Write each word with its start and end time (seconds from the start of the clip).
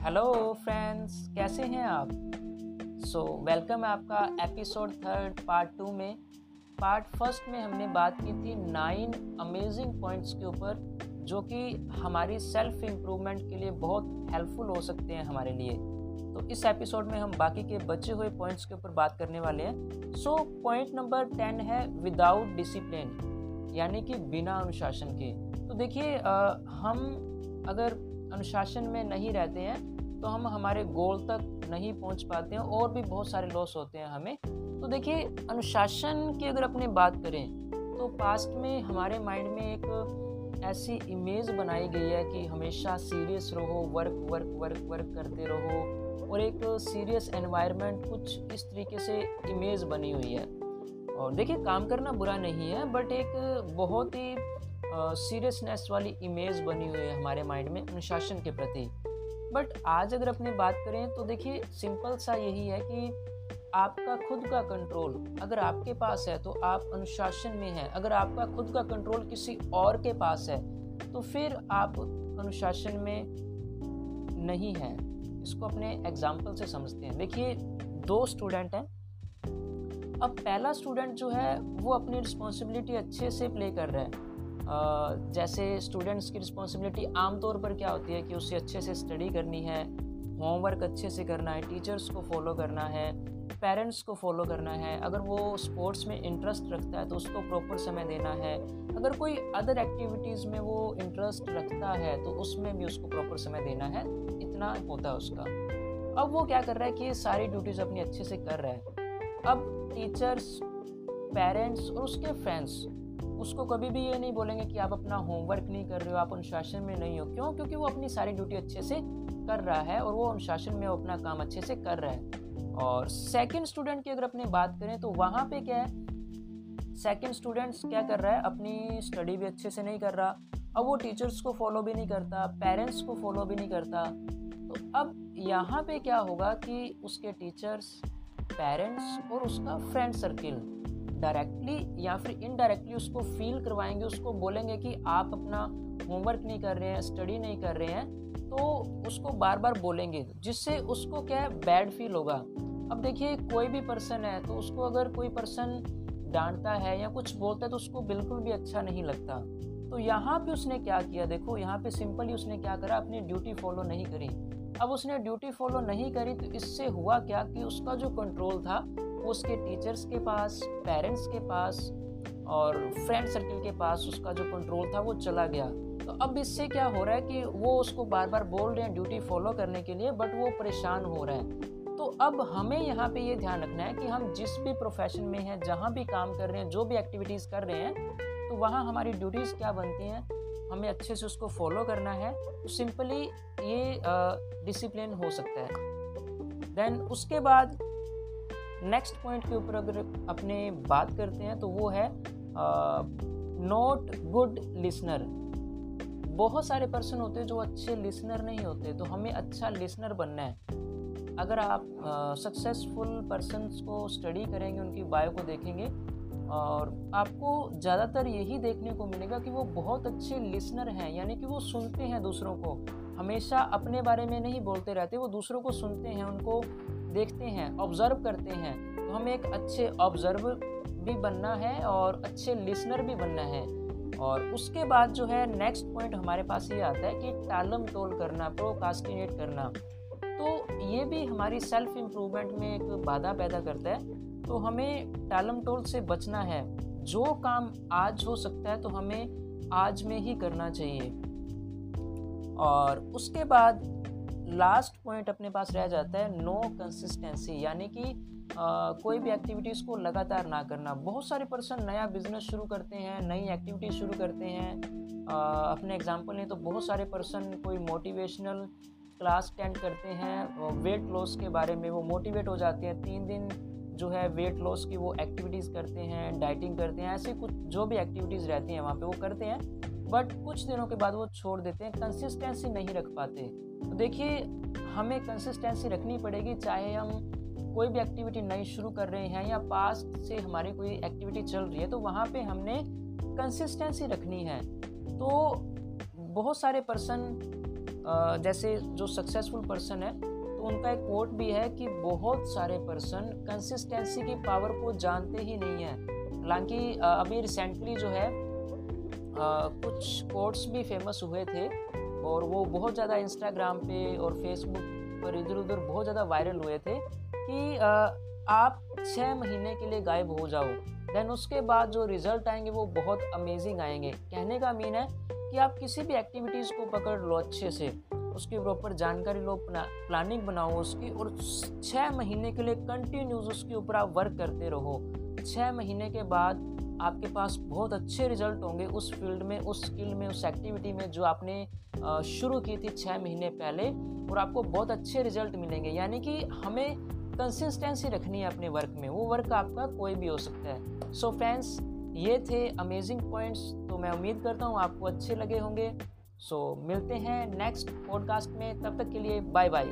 Hello 0.00 0.52
friends 0.64 1.14
कैसे 1.34 1.62
हैं 1.62 1.82
आप? 1.84 2.08
सो 2.12 3.20
so, 3.20 3.48
वेलकम 3.48 3.84
आपका 3.84 4.36
एपिसोड 4.42 4.90
थर्ड 4.90 5.40
पार्ट 5.40 5.70
टू 5.78 5.92
में। 5.92 6.16
पार्ट 6.80 7.04
फ़र्स्ट 7.16 7.48
में 7.48 7.60
हमने 7.60 7.86
बात 7.86 8.20
की 8.20 8.32
थी 8.32 8.54
नाइन 8.72 9.12
अमेजिंग 9.40 10.00
पॉइंट्स 10.00 10.32
के 10.34 10.44
ऊपर 10.44 10.98
जो 11.24 11.40
कि 11.42 11.88
हमारी 11.92 12.38
सेल्फ 12.38 12.84
इम्प्रूवमेंट 12.84 13.40
के 13.40 13.56
लिए 13.56 13.70
बहुत 13.70 14.26
हेल्पफुल 14.30 14.66
हो 14.66 14.80
सकते 14.80 15.12
हैं 15.12 15.24
हमारे 15.24 15.52
लिए। 15.52 15.74
तो 15.74 16.48
इस 16.48 16.64
एपिसोड 16.64 17.10
में 17.10 17.18
हम 17.18 17.32
बाकी 17.38 17.62
के 17.62 17.78
बचे 17.78 18.12
हुए 18.12 18.28
पॉइंट्स 18.28 18.64
के 18.64 18.74
ऊपर 18.74 18.90
बात 18.90 19.18
करने 19.18 19.40
वाले 19.40 19.62
हैं। 19.62 20.12
सो 20.12 20.36
पॉइंट 20.64 20.94
नंबर 20.94 21.24
टेन 21.24 21.60
है 21.60 21.86
विदाउट 22.02 22.56
डिसिप्लिन 22.56 23.72
यानी 23.74 24.02
कि 24.02 24.14
बिना 24.14 24.58
अनुशासन 24.58 25.18
के। 25.18 25.32
तो 25.68 25.74
देखिए 25.74 26.16
हम 26.80 27.06
अगर 27.68 28.08
अनुशासन 28.32 28.84
में 28.84 29.04
नहीं 29.04 29.32
रहते 29.32 29.60
हैं 29.60 29.99
तो 30.22 30.28
हम 30.28 30.46
हमारे 30.46 30.84
गोल 30.84 31.18
तक 31.26 31.68
नहीं 31.70 31.92
पहुँच 31.92 32.22
पाते 32.22 32.54
हैं 32.54 32.62
और 32.62 32.90
भी 32.92 33.02
बहुत 33.02 33.30
सारे 33.30 33.46
लॉस 33.46 33.74
होते 33.76 33.98
हैं 33.98 34.06
हमें। 34.06 34.36
तो 34.36 34.86
देखिए, 34.86 35.22
अनुशासन 35.50 36.36
की 36.40 36.46
अगर 36.46 36.62
अपनी 36.62 36.86
बात 36.88 37.22
करें 37.22 37.70
तो 37.98 38.06
पास्ट 38.18 38.50
में 38.56 38.80
हमारे 38.82 39.18
माइंड 39.18 39.48
में 39.48 39.62
एक 39.64 40.62
ऐसी 40.64 40.94
इमेज 41.08 41.50
बनाई 41.50 41.88
गई 41.88 42.08
है 42.10 42.22
कि 42.24 42.44
हमेशा 42.46 42.96
सीरियस 42.98 43.50
रहो 43.54 43.80
वर्क 43.92 44.26
वर्क 44.30 44.46
वर्क 44.60 44.78
वर्क 44.88 45.12
करते 45.14 45.44
रहो 45.48 46.26
और 46.26 46.40
एक 46.40 46.60
सीरियस 46.80 47.30
एनवायरनमेंट 47.34 48.08
कुछ 48.08 48.52
इस 48.54 48.64
तरीके 48.64 48.98
से 48.98 49.20
इमेज 49.50 49.82
बनी 49.82 50.10
हुई 50.10 50.32
है। 50.32 50.44
और 51.16 51.32
देखिए, 51.32 51.56
काम 51.56 51.88
करना 51.88 52.12
बुरा 52.12 52.36
नहीं 52.36 52.70
है 52.70 52.84
बट 52.92 53.12
एक 53.12 53.32
बहुत 53.76 54.14
ही 54.14 54.34
सीरियसनेस 54.94 55.86
वाली 55.90 56.14
इमेज 56.22 56.60
बनी 56.60 56.88
हुई 56.88 56.98
है 56.98 57.18
हमारे 57.18 57.42
माइंड 57.42 57.68
में, 57.68 57.80
अनुशासन 57.82 58.42
के 58.44 58.50
प्रति। 58.50 58.90
बट 59.52 59.72
आज 59.88 60.14
अगर 60.14 60.28
अपने 60.28 60.50
बात 60.52 60.74
करें 60.76 61.08
तो 61.08 61.24
देखिए 61.24 61.62
सिंपल 61.72 62.16
सा 62.16 62.34
यही 62.34 62.66
है 62.68 62.80
कि 62.82 63.12
आपका 63.74 64.16
खुद 64.18 64.46
का 64.46 64.60
कंट्रोल 64.62 65.14
अगर 65.42 65.58
आपके 65.58 65.92
पास 65.94 66.24
है 66.28 66.38
तो 66.42 66.50
आप 66.64 66.90
अनुशासन 66.94 67.56
में 67.56 67.70
हैं। 67.70 67.88
अगर 67.88 68.12
आपका 68.12 68.46
खुद 68.46 68.72
का 68.74 68.82
कंट्रोल 68.86 69.28
किसी 69.28 69.58
और 69.74 69.96
के 69.96 70.12
पास 70.12 70.46
है 70.50 70.58
तो 71.12 71.20
फिर 71.22 71.56
आप 71.72 71.98
अनुशासन 71.98 72.96
में 72.96 73.24
नहीं 74.46 74.74
हैं। 74.74 75.42
इसको 75.42 75.66
अपने 75.66 75.92
एग्ज़ाम्पल 76.06 76.54
से 76.54 76.66
समझते 76.66 77.06
हैं। 77.06 77.16
देखिए, 77.18 77.54
दो 78.06 78.24
स्टूडेंट 78.26 78.74
हैं। 78.74 78.82
अब 80.20 80.36
पहला 80.40 80.72
स्टूडेंट 80.72 81.14
जो 81.14 81.28
है, 81.28 81.58
वो 81.60 81.92
अपनी 81.92 82.20
रिस्पॉन्सिबिलिटी 82.20 82.96
अच्छे 82.96 83.30
से 83.30 83.48
प्ले 83.48 83.70
कर 83.70 83.88
रहा 83.88 84.02
है। 84.02 84.29
जैसे 85.34 85.64
स्टूडेंट्स 85.80 86.30
की 86.30 86.38
रिस्पॉन्सिबिलिटी 86.38 87.04
आमतौर 87.16 87.56
पर 87.58 87.74
क्या 87.74 87.90
होती 87.90 88.12
है 88.12 88.22
कि 88.22 88.34
उसे 88.34 88.56
अच्छे 88.56 88.80
से 88.80 88.94
स्टडी 88.94 89.28
करनी 89.28 89.62
है 89.62 89.82
होमवर्क 90.38 90.82
अच्छे 90.82 91.10
से 91.10 91.24
करना 91.24 91.50
है 91.50 91.62
टीचर्स 91.62 92.08
को 92.08 92.20
फॉलो 92.22 92.54
करना 92.54 92.82
है 92.82 93.12
पेरेंट्स 93.52 94.02
को 94.02 94.14
फॉलो 94.14 94.44
करना 94.44 94.72
है, 94.72 95.00
अगर 95.00 95.20
वो 95.20 95.56
स्पोर्ट्स 95.56 96.06
में 96.06 96.20
इंटरेस्ट 96.20 96.70
रखता 96.72 96.98
है 96.98 97.08
तो 97.08 97.16
उसको 97.16 97.40
प्रॉपर 97.40 97.78
समय 97.78 98.04
देना 98.04 98.30
है, 98.34 98.54
अगर 98.96 99.16
कोई 99.16 99.36
अदर 99.56 99.78
एक्टिविटीज़ 99.78 100.46
में 100.46 100.58
वो 100.60 100.94
इंटरेस्ट 101.02 101.50
रखता 101.50 101.90
है 101.92 102.16
तो 102.24 102.30
उसमें 102.40 102.76
भी 102.78 102.84
उसको 102.84 103.08
प्रॉपर 103.08 103.36
समय 103.38 103.64
देना 103.64 103.84
है, 103.86 104.02
इतना 104.40 104.74
होता 104.88 105.10
है 105.10 105.16
उसका। 105.16 105.42
अब 106.22 106.30
वो 106.32 106.44
क्या 106.44 106.60
कर 106.62 106.76
रहा 106.76 106.88
है 106.88 106.92
कि 106.92 107.14
सारी 107.14 107.46
ड्यूटीज़ 107.46 107.80
अपनी 107.82 108.00
अच्छे 108.00 108.24
से 108.24 108.36
कर 108.38 108.60
रहा 108.60 108.72
है। 108.72 108.78
अब 109.46 109.90
टीचर्स 109.94 110.58
पेरेंट्स 110.62 111.90
और 111.90 112.02
उसके 112.02 112.32
फ्रेंड्स 112.32 112.84
उसको 113.20 113.64
कभी 113.64 113.90
भी 113.90 114.00
ये 114.00 114.18
नहीं 114.18 114.32
बोलेंगे 114.32 114.64
कि 114.64 114.78
आप 114.78 114.92
अपना 114.92 115.16
होमवर्क 115.16 115.62
नहीं 115.62 115.88
कर 115.88 116.00
रहे 116.00 116.12
हो, 116.12 116.18
आप 116.18 116.32
अनुशासन 116.32 116.82
में 116.82 116.96
नहीं 116.96 117.20
हो। 117.20 117.26
क्यों? 117.26 117.52
क्योंकि 117.52 117.76
वो 117.76 117.86
अपनी 117.86 118.08
सारी 118.08 118.32
ड्यूटी 118.32 118.56
अच्छे 118.56 118.82
से 118.82 119.00
कर 119.46 119.60
रहा 119.60 119.80
है 119.80 120.00
और 120.00 120.12
वो 120.12 120.26
अनुशासन 120.26 120.74
में 120.74 120.86
अपना 120.86 121.16
काम 121.16 121.38
अच्छे 121.38 121.60
से 121.60 121.76
कर 121.76 121.98
रहा 121.98 122.12
है। 122.12 122.30
और 122.74 123.08
सेकंड 123.08 123.64
स्टूडेंट 123.64 124.04
की 124.04 124.10
अगर 124.10 124.24
अपनी 124.24 124.44
बात 124.44 124.80
करें 124.80 125.00
तो 125.00 125.10
वहाँ 125.10 125.44
पे 125.44 125.60
क्या 125.60 125.76
है? 125.76 125.86
सेकंड 126.94 127.32
स्टूडेंट्स 127.32 127.84
क्या 127.84 128.02
कर 128.02 128.20
रहा 128.20 128.32
है? 128.32 128.42
अपनी 128.42 129.00
स्टडी 129.02 129.36
भी 129.36 129.46
अच्छे 129.46 129.70
से 129.70 129.82
नहीं 129.82 129.98
कर 129.98 130.14
रहा। 130.14 130.28
अब 130.76 130.86
वो 130.86 130.96
टीचर्स 130.96 131.40
को 131.40 131.52
फॉलो 131.52 131.82
भी 131.82 131.94
नहीं 131.94 132.08
करता 132.08 132.46
पेरेंट्स 132.46 133.02
को 133.02 133.14
फॉलो 133.14 133.44
भी 133.44 133.54
नहीं 133.54 133.68
करता। 133.68 134.04
तो 134.04 134.98
अब 134.98 135.34
यहाँ 135.36 135.82
पे 135.82 135.98
क्या 135.98 136.18
होगा 136.18 136.54
कि 136.54 137.00
उसके 137.04 137.32
टीचर्स 137.32 138.00
पेरेंट्स 138.52 139.18
और 139.32 139.42
उसका 139.42 139.78
फ्रेंड 139.78 140.14
सर्किल 140.14 140.79
डायरेक्टली 141.20 142.04
या 142.04 142.16
फिर 142.16 142.40
इनडायरेक्टली 142.42 142.94
उसको 142.94 143.20
फील 143.20 143.62
करवाएँगे, 143.64 144.04
उसको 144.04 144.32
बोलेंगे 144.32 144.76
कि 144.76 144.94
आप 145.06 145.30
अपना 145.32 145.62
होमवर्क 146.08 146.42
नहीं 146.44 146.60
कर 146.60 146.76
रहे 146.76 146.88
हैं 146.88 147.00
स्टडी 147.00 147.38
नहीं 147.38 147.60
कर 147.60 147.76
रहे 147.76 147.88
हैं 147.88 148.08
तो 148.50 148.56
उसको 149.06 149.30
बार 149.30 149.58
बार 149.58 149.78
बोलेंगे, 149.80 150.26
जिससे 150.36 150.78
उसको 150.88 151.22
क्या 151.22 151.40
है 151.40 151.48
बैड 151.56 151.90
फील 151.90 152.14
होगा। 152.14 152.34
अब 152.92 153.00
देखिए, 153.02 153.36
कोई 153.36 153.66
भी 153.66 153.80
पर्सन 153.80 154.24
है 154.24 154.40
तो 154.42 154.54
उसको 154.54 154.82
अगर 154.82 155.08
कोई 155.08 155.28
पर्सन 155.28 155.82
डांटता 156.32 156.72
है 156.72 157.00
या 157.00 157.08
कुछ 157.08 157.34
बोलता 157.36 157.66
है 157.66 157.70
तो 157.70 157.76
उसको 157.76 158.00
बिल्कुल 158.00 158.40
भी 158.40 158.50
अच्छा 158.50 158.82
नहीं 158.82 159.04
लगता। 159.04 159.36
तो 159.90 159.98
यहाँ 159.98 160.38
पे 160.38 160.52
उसने 160.52 160.78
क्या 160.78 161.00
किया, 161.02 161.24
देखो, 161.26 161.56
यहाँ 161.56 161.78
पे 161.78 161.90
सिंपली 161.90 162.32
उसने 162.32 162.58
क्या 162.58 162.76
करा, 162.76 162.96
अपनी 162.96 163.20
ड्यूटी 163.20 163.54
फॉलो 163.54 163.82
नहीं 163.82 164.04
करी। 164.04 164.28
अब 164.80 164.90
उसने 164.90 165.18
ड्यूटी 165.18 165.50
फॉलो 165.50 165.80
नहीं 165.80 166.10
करी 166.12 166.34
तो 166.34 166.52
इससे 166.52 166.86
हुआ 166.86 167.18
क्या 167.18 167.42
कि 167.44 167.62
उसका 167.62 167.94
जो 167.94 168.08
कंट्रोल 168.10 168.62
था 168.62 168.78
उसके 169.24 169.56
टीचर्स 169.56 170.04
के 170.04 170.18
पास 170.18 170.60
पेरेंट्स 170.64 171.26
के 171.26 171.38
पास 171.38 171.90
और 172.46 172.76
फ्रेंड 172.96 173.28
सर्किल 173.28 173.62
के 173.62 173.72
पास 173.72 174.06
उसका 174.08 174.32
जो 174.32 174.44
कंट्रोल 174.44 174.92
था 174.94 175.00
वो 175.00 175.14
चला 175.14 175.46
गया। 175.46 175.66
तो 176.06 176.12
अब 176.24 176.38
इससे 176.38 176.66
क्या 176.68 176.84
हो 176.86 177.04
रहा 177.04 177.14
है 177.14 177.22
कि 177.22 177.42
वो 177.44 177.76
उसको 177.80 178.04
बार 178.04 178.28
बार 178.28 178.44
बोल 178.44 178.72
रहे 178.72 178.84
हैं 178.84 178.94
ड्यूटी 178.94 179.20
फॉलो 179.20 179.52
करने 179.52 179.82
के 179.82 179.94
लिए 179.94 180.10
बट 180.12 180.34
वो 180.34 180.50
परेशान 180.58 181.04
हो 181.04 181.24
रहा 181.24 181.36
है। 181.36 181.96
तो 181.96 182.04
अब 182.20 182.40
हमें 182.52 182.80
यहाँ 182.80 183.08
पे 183.08 183.20
ये 183.20 183.34
ध्यान 183.36 183.62
रखना 183.62 183.82
है 183.82 183.92
कि 183.94 184.06
हम 184.06 184.32
जिस 184.34 184.56
भी 184.58 184.72
प्रोफेशन 184.72 185.22
में 185.22 185.38
हैं, 185.38 185.60
जहाँ 185.60 185.92
भी 185.92 186.04
काम 186.04 186.36
कर 186.38 186.50
रहे 186.50 186.62
हैं, 186.62 186.68
जो 186.68 186.84
भी 186.84 186.96
एक्टिविटीज़ 186.96 187.50
कर 187.50 187.64
रहे 187.64 187.82
हैं 187.82 188.48
तो 188.48 188.56
वहाँ 188.56 188.84
हमारी 188.84 189.12
ड्यूटीज़ 189.12 189.54
क्या 189.54 189.72
बनती 189.72 190.08
हैं? 190.08 190.22
हमें 190.72 190.88
अच्छे 190.88 191.14
से 191.14 191.26
उसको 191.26 191.48
फॉलो 191.48 191.84
करना 191.84 192.12
है। 192.12 192.32
तो 192.32 192.68
सिंपली 192.68 193.22
ये 193.62 194.00
डिसिप्लिन 194.64 195.12
हो 195.14 195.30
सकता 195.30 195.60
है। 195.60 195.68
देन 196.74 197.00
उसके 197.10 197.40
बाद 197.40 197.78
नेक्स्ट 198.82 199.22
पॉइंट 199.22 199.48
के 199.48 199.54
ऊपर 199.54 199.74
अगर 199.74 199.98
अपने 200.28 200.70
बात 200.88 201.16
करते 201.16 201.44
हैं 201.44 201.58
तो 201.60 201.68
वो 201.68 201.88
है 201.88 202.08
नोट 203.62 204.10
गुड 204.24 204.58
लिसनर 204.76 205.24
बहुत 206.36 206.66
सारे 206.66 206.86
पर्सन 206.86 207.20
होते 207.20 207.40
हैं 207.40 207.46
जो 207.46 207.56
अच्छे 207.56 207.96
लिसनर 207.96 208.42
नहीं 208.42 208.58
होते 208.58 208.92
तो 208.92 209.04
हमें 209.04 209.30
अच्छा 209.32 209.68
लिसनर 209.68 210.12
बनना 210.12 210.42
है। 210.42 210.52
अगर 211.36 211.58
आप 211.58 211.84
सक्सेसफुल 212.38 213.08
पर्सनस 213.30 213.80
को 213.80 214.06
स्टडी 214.08 214.44
करेंगे, 214.44 214.80
उनकी 214.80 215.02
बायो 215.04 215.30
को 215.30 215.42
देखेंगे, 215.42 215.84
और 216.50 217.10
आपको 217.14 217.70
ज़्यादातर 217.74 218.26
यही 218.26 218.58
देखने 218.58 218.90
को 218.90 219.06
मिलेगा 219.06 219.38
कि 219.38 219.50
वो 219.50 219.62
बहुत 219.64 220.06
अच्छे 220.06 220.38
लिसनर 220.50 220.88
हैं, 220.88 221.12
यानी 221.12 221.36
कि 221.36 221.46
वो 221.46 221.60
सुनते 221.60 222.02
हैं 222.02 222.22
दूसरों 222.22 222.54
को। 222.56 222.72
हमेशा 223.18 223.58
अपने 223.58 224.02
बारे 224.02 224.26
में 224.26 224.40
नहीं 224.40 224.60
बोलते 224.60 224.94
रहते, 224.94 225.16
वो 225.16 225.28
दूसरों 225.28 225.60
को 225.60 225.72
सुनते 225.72 226.08
हैं, 226.08 226.24
उनको 226.24 226.60
देखते 227.12 227.44
हैं 227.44 227.76
ऑब्ज़र्व 227.78 228.16
करते 228.16 228.50
हैं 228.50 228.74
तो 228.96 229.12
हमें 229.12 229.32
एक 229.34 229.46
अच्छे 229.46 229.88
ऑब्ज़र्व 230.00 230.48
भी 231.04 231.14
बनना 231.14 231.54
है 231.54 231.74
और 231.84 232.22
अच्छे 232.24 232.54
लिसनर 232.54 233.02
भी 233.02 233.14
बनना 233.14 233.42
है। 233.42 233.62
और 234.18 234.42
उसके 234.44 234.84
बाद 234.84 235.12
जो 235.12 235.26
है 235.26 235.58
नेक्स्ट 235.58 235.86
पॉइंट 235.86 236.14
हमारे 236.14 236.42
पास 236.42 236.70
ये 236.72 236.80
आता 236.80 237.06
है 237.06 237.14
कि 237.14 237.32
टालम 237.48 237.84
टोल 237.84 238.18
करना 238.18 238.48
प्रोकास्टिनेट 238.48 239.30
करना। 239.30 239.72
तो 240.24 240.80
ये 240.80 241.04
भी 241.04 241.24
हमारी 241.24 241.60
सेल्फ 241.60 241.96
इम्प्रूवमेंट 241.96 242.52
में 242.52 242.74
एक 242.74 242.82
बाधा 242.82 243.32
पैदा 243.32 243.60
करता 243.60 243.90
है। 243.90 244.42
तो 244.42 244.58
हमें 244.58 245.12
टालम 245.30 245.60
टोल 245.60 245.82
से 245.82 246.00
बचना 246.00 246.40
है। 246.42 246.62
जो 247.04 247.24
काम 247.24 247.70
आज 247.92 248.24
हो 248.26 248.36
सकता 248.36 248.70
है 248.70 248.80
तो 248.80 248.88
हमें 248.88 249.68
आज 249.72 250.02
में 250.02 250.18
ही 250.18 250.34
करना 250.34 250.70
चाहिए। 250.70 251.10
और 252.58 252.98
उसके 253.14 253.44
बाद 253.44 253.99
लास्ट 254.52 255.02
पॉइंट 255.04 255.28
अपने 255.28 255.50
पास 255.50 255.74
रह 255.74 255.86
जाता 255.86 256.18
है 256.18 256.42
नो 256.42 256.60
कंसिस्टेंसी 256.78 257.60
यानी 257.60 257.88
कि 257.88 258.02
आ, 258.50 258.92
कोई 258.92 259.18
भी 259.18 259.30
एक्टिविटीज़ 259.30 259.84
को 259.86 259.96
लगातार 259.96 260.46
ना 260.46 260.62
करना। 260.62 260.94
बहुत 260.94 261.28
सारे 261.28 261.44
पर्सन 261.44 261.84
नया 261.86 262.06
बिज़नेस 262.06 262.42
शुरू 262.42 262.62
करते 262.64 262.96
हैं 262.96 263.20
नई 263.22 263.48
एक्टिविटीज़ 263.50 263.92
शुरू 263.92 264.12
करते 264.18 264.44
हैं। 264.44 265.26
आ, 265.26 265.36
अपने 265.72 265.94
एग्जांपल 265.94 266.36
लें 266.36 266.48
तो 266.48 266.56
बहुत 266.56 266.86
सारे 266.86 267.04
पर्सन 267.04 267.50
कोई 267.64 267.78
मोटिवेशनल 267.78 268.66
क्लास 269.20 269.52
अटेंड 269.54 269.76
करते 269.76 270.08
हैं 270.14 270.70
वेट 270.82 271.02
लॉस 271.10 271.36
के 271.36 271.48
बारे 271.48 271.76
में 271.76 271.88
वो 271.90 272.02
मोटिवेट 272.02 272.48
हो 272.48 272.56
जाते 272.56 272.86
हैं। 272.86 273.00
तीन 273.02 273.26
दिन 273.26 273.48
जो 273.96 274.08
है 274.08 274.26
वेट 274.30 274.58
लॉस 274.58 274.84
की 274.84 274.96
वो 274.96 275.14
एक्टिविटीज़ 275.14 275.72
करते 275.72 276.00
हैं 276.00 276.38
डाइटिंग 276.40 276.76
करते 276.78 277.02
हैं 277.02 277.14
ऐसी 277.14 277.32
कुछ 277.32 277.50
जो 277.74 277.86
भी 277.86 277.96
एक्टिविटीज़ 277.96 278.48
रहती 278.48 278.72
हैं 278.72 278.80
वहाँ 278.80 278.94
पे 278.94 279.06
वो 279.06 279.14
करते 279.20 279.44
हैं। 279.44 279.58
बट 280.10 280.32
कुछ 280.44 280.62
दिनों 280.62 280.86
के 280.86 280.96
बाद 280.96 281.14
वो 281.14 281.26
छोड़ 281.34 281.60
देते 281.60 281.84
हैं 281.84 281.92
कंसिस्टेंसी 281.94 282.68
नहीं 282.68 282.94
रख 282.94 283.08
पाते। 283.16 283.42
तो 283.80 283.94
देखिए, 283.96 284.38
हमें 284.94 285.20
कंसिस्टेंसी 285.20 285.88
रखनी 285.88 286.18
पड़ेगी, 286.18 286.54
चाहे 286.54 286.92
हम 286.94 287.10
कोई 287.74 287.88
भी 287.88 288.00
एक्टिविटी 288.00 288.40
नई 288.42 288.64
शुरू 288.64 288.90
कर 288.90 289.08
रहे 289.08 289.26
हैं 289.26 289.48
या 289.48 289.58
पास्ट 289.70 290.18
से 290.20 290.36
हमारी 290.36 290.72
कोई 290.72 290.90
एक्टिविटी 290.90 291.42
चल 291.42 291.60
रही 291.60 291.78
है 291.78 291.90
तो 291.90 291.98
वहाँ 291.98 292.26
पे 292.26 292.40
हमने 292.42 292.80
कंसिस्टेंसी 293.36 294.06
रखनी 294.06 294.42
है। 294.44 294.60
तो 295.18 295.28
बहुत 296.16 296.60
सारे 296.60 296.80
पर्सन 296.80 297.38
जैसे 298.42 298.76
जो 298.82 299.06
सक्सेसफुल 299.06 299.66
पर्सन 299.66 300.02
है 300.02 300.12
तो 300.20 300.66
उनका 300.68 300.90
एक 300.90 301.00
कोट 301.00 301.30
भी 301.30 301.50
है 301.50 301.68
कि 301.68 301.88
बहुत 301.88 302.48
सारे 302.48 302.78
पर्सन 302.78 303.30
कंसिस्टेंसी 303.48 304.22
की 304.22 304.34
पावर 304.42 304.72
को 304.80 304.92
जानते 304.98 305.42
ही 305.42 305.56
नहीं 305.56 305.84
है। 305.84 305.92
हालाँकि 306.40 306.78
अभी 307.02 307.40
रिसेंटली 307.40 307.94
जो 307.96 308.08
है 308.08 308.28
कुछ 309.36 310.22
कोट्स 310.32 310.66
भी 310.66 310.82
फ़ेमस 310.82 311.20
हुए 311.24 311.44
थे 311.44 311.66
और 312.22 312.44
वो 312.44 312.64
बहुत 312.64 312.94
ज़्यादा 312.94 313.16
इंस्टाग्राम 313.16 313.78
पे 313.78 314.16
और 314.16 314.34
फेसबुक 314.34 314.82
पर 315.22 315.38
इधर 315.38 315.56
उधर 315.56 315.78
बहुत 315.78 316.04
ज़्यादा 316.04 316.22
वायरल 316.24 316.58
हुए 316.58 316.78
थे 316.78 316.98
कि 316.98 317.76
आ, 317.76 318.10
आप 318.48 318.80
छः 319.06 319.34
महीने 319.34 319.74
के 319.74 319.90
लिए 319.90 320.00
गायब 320.00 320.30
हो 320.30 320.46
जाओ। 320.48 320.64
देन 321.12 321.30
उसके 321.30 321.60
बाद 321.60 321.90
जो 321.90 322.04
रिज़ल्ट 322.06 322.48
आएँगे 322.48 322.70
वो 322.70 322.84
बहुत 322.86 323.20
अमेजिंग 323.34 323.80
आएँगे। 323.80 324.10
कहने 324.10 324.58
का 324.58 324.72
मीन 324.72 324.94
है 324.94 325.06
कि 325.30 325.58
आप 325.58 325.76
किसी 325.78 326.02
भी 326.02 326.14
एक्टिविटीज़ 326.14 326.72
को 326.72 326.86
पकड़ 326.90 327.18
लो 327.20 327.34
अच्छे 327.36 327.70
से। 327.70 327.88
उसकी 328.36 328.58
प्रॉपर 328.58 328.92
जानकारी 328.92 329.40
लो 329.40 329.56
प्लानिंग 329.70 330.42
बनाओ 330.42 330.80
उसकी 330.80 331.10
और 331.10 331.36
छः 331.82 332.10
महीने 332.10 332.52
के 332.52 332.62
लिए 332.62 332.74
कंटिन्यूस 332.74 333.46
उसके 333.46 333.74
ऊपर 333.74 333.96
आप 333.96 334.12
वर्क 334.16 334.36
करते 334.38 334.68
रहो। 334.68 335.00
छः 335.44 335.72
महीने 335.72 336.10
के 336.10 336.22
बाद 336.22 336.56
आपके 337.00 337.32
पास 337.32 337.56
बहुत 337.60 337.92
अच्छे 337.92 338.28
रिज़ल्ट 338.28 338.62
होंगे 338.62 338.86
उस 338.86 339.12
फ़ील्ड 339.14 339.42
में 339.42 339.58
उस 339.58 339.84
स्किल 339.86 340.14
में 340.14 340.26
उस 340.28 340.44
एक्टिविटी 340.44 340.92
में 340.92 341.10
जो 341.10 341.22
आपने 341.22 341.66
शुरू 342.24 342.60
की 342.60 342.76
थी 342.76 342.88
छः 342.88 343.18
महीने 343.18 343.48
पहले 343.50 343.88
और 344.32 344.38
आपको 344.38 344.62
बहुत 344.62 344.90
अच्छे 344.90 345.22
रिज़ल्ट 345.22 345.56
मिलेंगे। 345.56 345.90
यानी 345.90 346.20
कि 346.20 346.36
हमें 346.64 346.96
कंसिस्टेंसी 347.38 348.08
रखनी 348.08 348.40
है 348.40 348.46
अपने 348.46 348.68
वर्क 348.68 348.94
में। 348.98 349.08
वो 349.08 349.24
वर्क 349.24 349.52
आपका 349.52 349.86
कोई 349.96 350.14
भी 350.14 350.26
हो 350.26 350.36
सकता 350.38 350.68
है। 350.68 351.12
सो 351.12 351.30
so 351.30 351.36
फ्रेंड्स 351.36 351.78
ये 352.16 352.38
थे 352.50 352.66
अमेजिंग 352.68 353.20
पॉइंट्स 353.30 353.60
तो 353.90 353.98
मैं 353.98 354.10
उम्मीद 354.10 354.40
करता 354.44 354.66
हूँ 354.66 354.78
आपको 354.78 355.06
अच्छे 355.06 355.34
लगे 355.34 355.58
होंगे। 355.58 355.92
सो 356.38 356.56
so, 356.74 356.88
मिलते 356.88 357.14
हैं 357.14 357.46
नेक्स्ट 357.58 357.90
पॉडकास्ट 358.08 358.50
में। 358.50 358.82
तब 358.82 359.02
तक 359.02 359.10
के 359.10 359.18
लिए 359.18 359.40
बाय 359.40 359.68
बाय 359.68 359.84